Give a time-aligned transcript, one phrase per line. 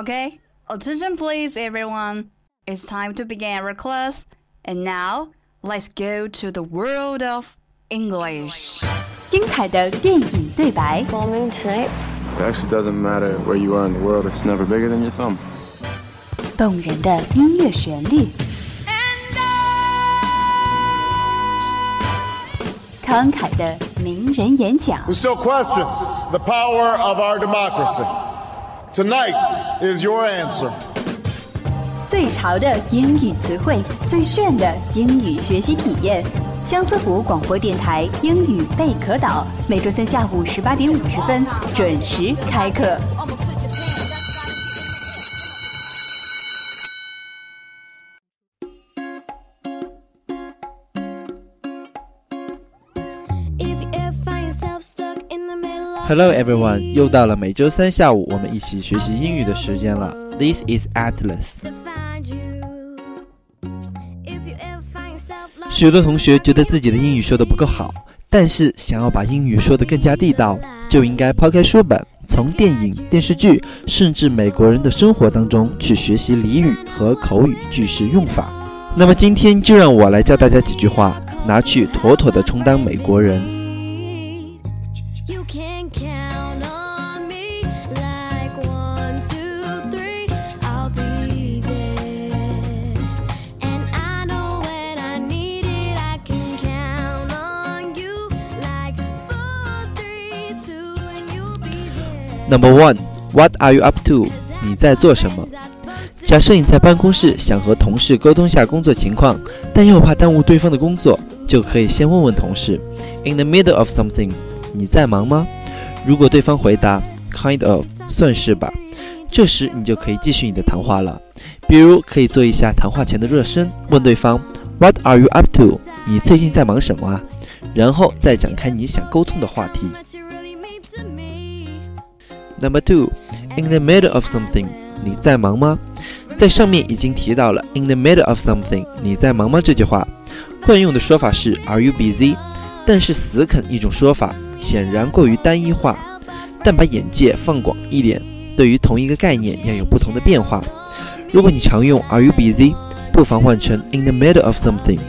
[0.00, 0.36] Okay,
[0.68, 2.30] attention please everyone.
[2.66, 4.26] It's time to begin our class.
[4.64, 5.30] And now,
[5.62, 7.58] let's go to the world of
[7.88, 8.82] English.
[9.30, 11.88] 精彩的电影对白， Bombing tonight?
[12.38, 15.10] It actually doesn't matter where you are in the world, it's never bigger than your
[15.12, 15.36] thumb.
[16.56, 18.28] 动人的音乐旋律，
[23.04, 28.04] 慷慨的名人演讲， who still questions the power of our democracy.
[28.92, 29.34] Tonight
[29.81, 30.69] is your answer.
[32.07, 36.23] 最潮的英语词汇，最炫的英语学习体验。
[36.63, 42.95] 相思湖广播电台英语贝壳岛，每周三下午十八点五十分准时开课。
[56.07, 60.13] Hello everyone，又到了每周三下午我们一起学习英语的时间了。
[60.37, 61.69] This is Atlas。
[65.69, 67.93] 许多同学觉得自己的英语说的不够好，
[68.29, 78.49] 但是想要把英语说得更加地道，就应该抛开书本，从电影、电视剧，甚至美国人的生活当中去学习俚语和口语句式用法。
[78.95, 83.60] 那么今天就让我来教大家几句话，拿去妥妥的充当美国人。
[102.51, 102.97] Number one,
[103.31, 104.27] What are you up to？
[104.61, 105.47] 你在做什么？
[106.25, 109.39] 假设你在办公室想和同事沟通下工作情况，
[109.73, 112.77] 但又怕耽误对方的工作，就可以先问问同事
[113.23, 114.31] ：In the middle of something，
[114.73, 115.47] 你在忙吗？
[116.05, 117.01] 如果对方回答
[117.33, 118.69] Kind of，算是吧，
[119.29, 121.21] 这时你就可以继续你的谈话了。
[121.69, 124.37] 比如可以做一下谈话前的热身，问对方
[124.77, 125.79] What are you up to？
[126.05, 127.23] 你最近在忙什么啊？
[127.73, 129.87] 然后再展开你想沟通的话题。
[132.61, 133.11] Number two,
[133.57, 134.67] in the middle of something，
[135.03, 135.79] 你在忙吗？
[136.37, 139.59] 在上面已经提到了 in the middle of something，你在忙吗？
[139.59, 140.07] 这句话
[140.63, 142.35] 惯用的说法是 Are you busy？
[142.85, 145.97] 但是死啃一种说法显然过于单一化，
[146.63, 148.21] 但把眼界放广一点，
[148.55, 150.61] 对于同一个概念要有不同的变化。
[151.31, 152.75] 如果你常用 Are you busy？
[153.11, 154.99] 不妨换成 in the middle of something，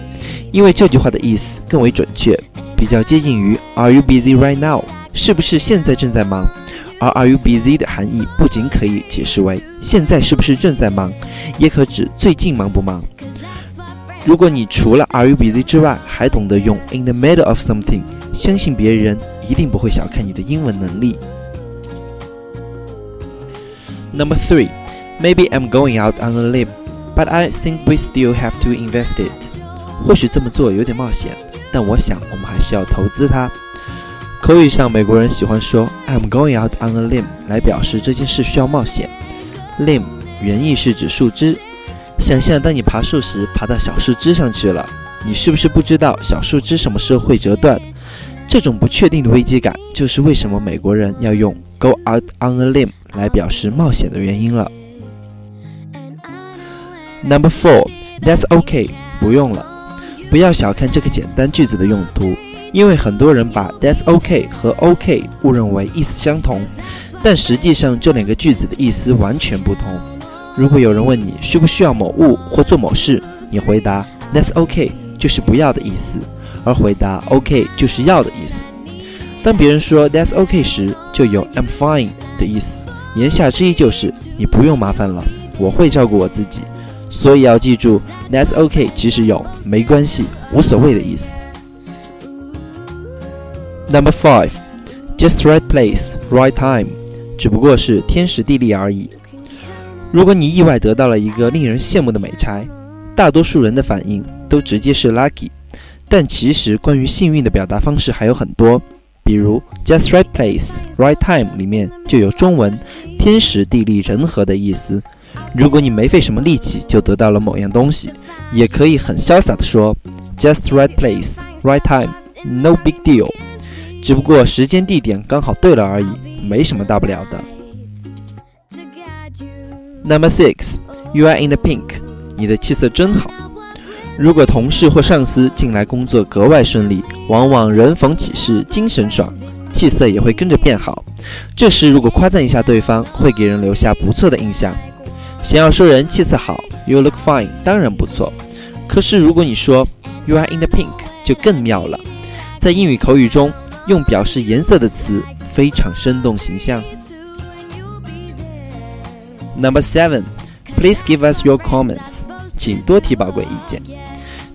[0.51, 2.39] 因为这句话的意思更为准确，
[2.77, 4.83] 比较接近于 Are you busy right now？
[5.15, 6.49] 是不是现在正在忙？
[7.03, 11.13] 而 Are you busy 的含义不仅可以解释为现在是不是正在忙，
[11.59, 13.03] 也可指最近忙不忙。
[14.25, 18.03] 如果你除了 Are you busy 之外，还懂得用 in the middle of something，
[18.33, 19.19] 相信别人
[19.49, 21.19] 一定不会小看你的英文能力。
[24.13, 24.69] Number three,
[25.21, 26.69] maybe I'm going out on a limb,
[27.17, 29.33] but I think we still have to invest it.
[30.07, 31.33] 或许这么做有点冒险，
[31.73, 33.51] 但我想我们还是要投资它。
[34.43, 39.09] 口语上，美国人喜欢说 "I'm going out on a limb" 来表示这件事需要冒险。
[39.79, 40.03] limb
[40.43, 41.57] 原意是指树枝。
[42.19, 44.85] 想象当你爬树时，爬到小树枝上去了，
[45.25, 47.81] 你是不是不知道小树枝什么时候会折断？
[48.49, 54.69] 这种不确定的危机感，就是为什么美国人要用 "go out on a limb" 来表示冒险的原因了。
[57.23, 57.89] Number four,
[58.23, 59.65] that's okay，不用了。
[60.29, 62.35] 不要小看这个简单句子的用途，
[62.73, 66.61] 因为很多人把 that's OK 和 OK 误认为意思相同，
[67.23, 70.01] 但实际上这两个句子的意思完全不同。
[70.57, 76.19] 如果有人问你需不需要某物或做某事，你回答 that's OK 就是不要的意思，
[76.65, 78.57] 而回答 OK 就是要的意思。
[79.43, 82.79] 当别人说 that's OK 时，就有 I'm fine 的意思，
[83.15, 85.23] 言下之意就是你不用麻烦了，
[85.59, 86.61] 我会照顾我自己。
[87.11, 88.01] 所以要记住
[88.31, 91.27] ，That's okay，其实有没关系、无所谓的意思。
[93.91, 94.51] Number five,
[95.19, 96.89] just right place, right time，
[97.39, 99.11] 只不过是天时地利而已。
[100.11, 102.65] 如果你意外得到了一个令人羡慕的美差，
[103.15, 105.51] 大多数人的反应都直接是 lucky，
[106.09, 108.81] 但其实关于幸运的表达方式还有很多，
[109.23, 112.79] 比如 just right place, right time 里面就有中文
[113.19, 115.03] 天时地利人和的意思。
[115.55, 118.11] 如果你没费什么力气就得到了某样东西，
[118.53, 119.95] 也可以很潇洒地说
[120.39, 122.13] “just right place, right time,
[122.45, 123.29] no big deal”，
[124.03, 126.09] 只不过时间地点刚好对了而已，
[126.45, 127.41] 没什么大不了的。
[130.05, 130.75] Number six,
[131.13, 132.03] you are in the pink，
[132.37, 133.31] 你的气色真好。
[134.19, 139.33] 如果同事或上司近来工作格外顺利，往往人逢喜事精神爽，
[139.73, 141.05] 气色也会跟着变好。
[141.55, 144.75] 这时如果夸赞一下对方，会给人留下不错的印象。
[145.45, 148.33] 想要说人气色好，You look fine，当然不错。
[148.89, 149.87] 可是如果你说
[150.27, 150.91] You are in the pink，
[151.25, 151.99] 就更妙了。
[152.61, 153.53] 在英语口语中，
[153.87, 156.83] 用表示颜色的词非常生动形象。
[159.57, 160.23] Number seven,
[160.77, 162.25] please give us your comments，
[162.57, 163.83] 请多提宝贵意见。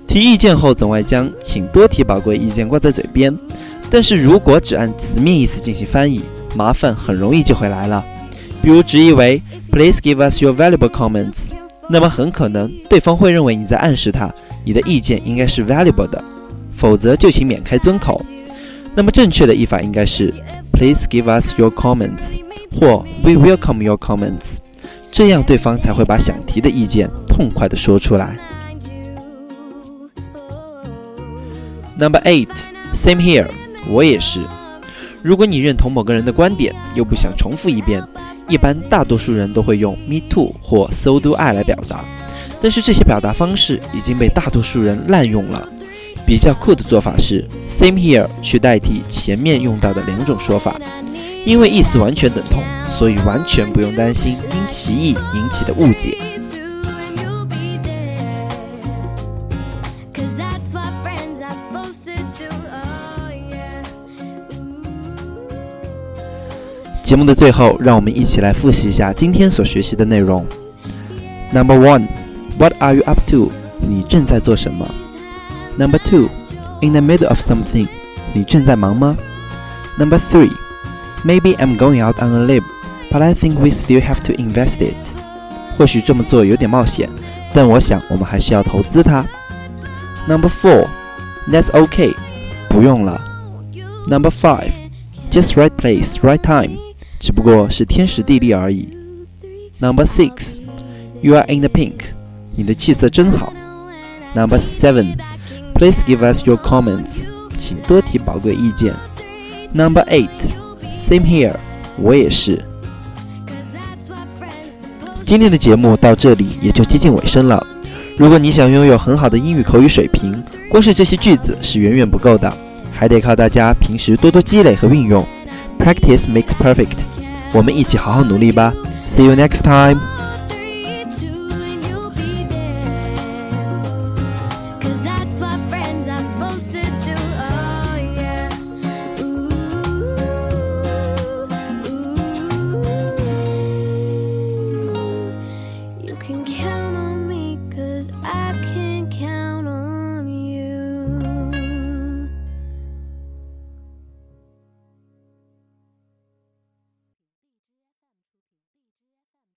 [0.07, 3.37] 提意见后，总爱将“请多提宝贵意见”挂在嘴边，
[3.91, 6.21] 但是如果只按字面意思进行翻译，
[6.55, 8.03] 麻烦很容易就会来了。
[8.61, 11.51] 比如直译为 “Please give us your valuable comments”，
[11.89, 14.33] 那么很可能对方会认为你在暗示他，
[14.63, 16.23] 你的意见应该是 valuable 的，
[16.75, 18.21] 否则就请免开尊口。
[18.97, 20.33] 那么正确的译法应该是
[20.73, 22.41] “Please give us your comments”
[22.71, 24.57] 或 “We welcome your comments”，
[25.11, 28.35] 这样对方才会把想提的意见痛快地说出来。
[31.99, 32.47] Number eight,
[32.91, 33.45] same here，
[33.87, 34.39] 我也是。
[35.21, 38.03] 如果你认同某个人的观点，又不想重复一遍，
[38.49, 42.03] 一般大多数人都会用 me too 或 so do I 来表达。
[42.59, 45.69] 但是这些表达方式已经被大多数人滥用了。
[46.27, 50.77] 比较酷的做法是 same here 去代替前面用到的两种说法，
[51.45, 56.17] 因为意思完全等同，所以完全不用担心因歧义引起的误解。
[60.13, 62.49] Cause that's what friends are supposed to do.
[67.05, 70.45] 节目的最后，让我们一起来复习一下今天所学习的内容。
[71.53, 72.05] Number one,
[72.57, 73.51] What are you up to？
[73.79, 74.85] 你正在做什么
[75.78, 76.28] ？Number two,
[76.80, 77.86] In the middle of something，
[78.34, 79.16] 你正在忙吗？
[79.98, 80.50] Number three,
[81.24, 82.64] Maybe I'm going out on a limb,
[83.10, 84.94] but I think we still have to invest it。
[85.78, 87.08] 或许这么做有点冒险，
[87.54, 89.24] 但我想我们还是要投资它。
[90.26, 90.88] Number four,
[91.48, 92.14] That's okay，
[92.68, 93.20] 不用了。
[94.08, 94.72] Number five,
[95.30, 96.76] Just right place, right time，
[97.20, 98.88] 只不过是天时地利而已。
[99.78, 100.60] Number six,
[101.20, 102.00] You are in the pink，
[102.56, 103.52] 你的气色真好。
[104.34, 105.16] Number seven,
[105.77, 107.21] Please give us your comments，
[107.59, 108.95] 请多提宝贵意见。
[109.73, 110.29] Number eight,
[111.07, 111.55] Same here，
[111.97, 112.65] 我也是。
[115.23, 117.65] 今天的节目到这里也就接近尾声了。
[118.17, 122.51] 如果你想拥有很好的英语口语水平，光是这些句子是远远不够的，
[122.91, 125.23] 还得靠大家平时多多积累和运用。
[125.77, 126.97] Practice makes perfect。
[127.53, 128.73] 我们一起好好努力吧。
[129.15, 130.16] See you next time.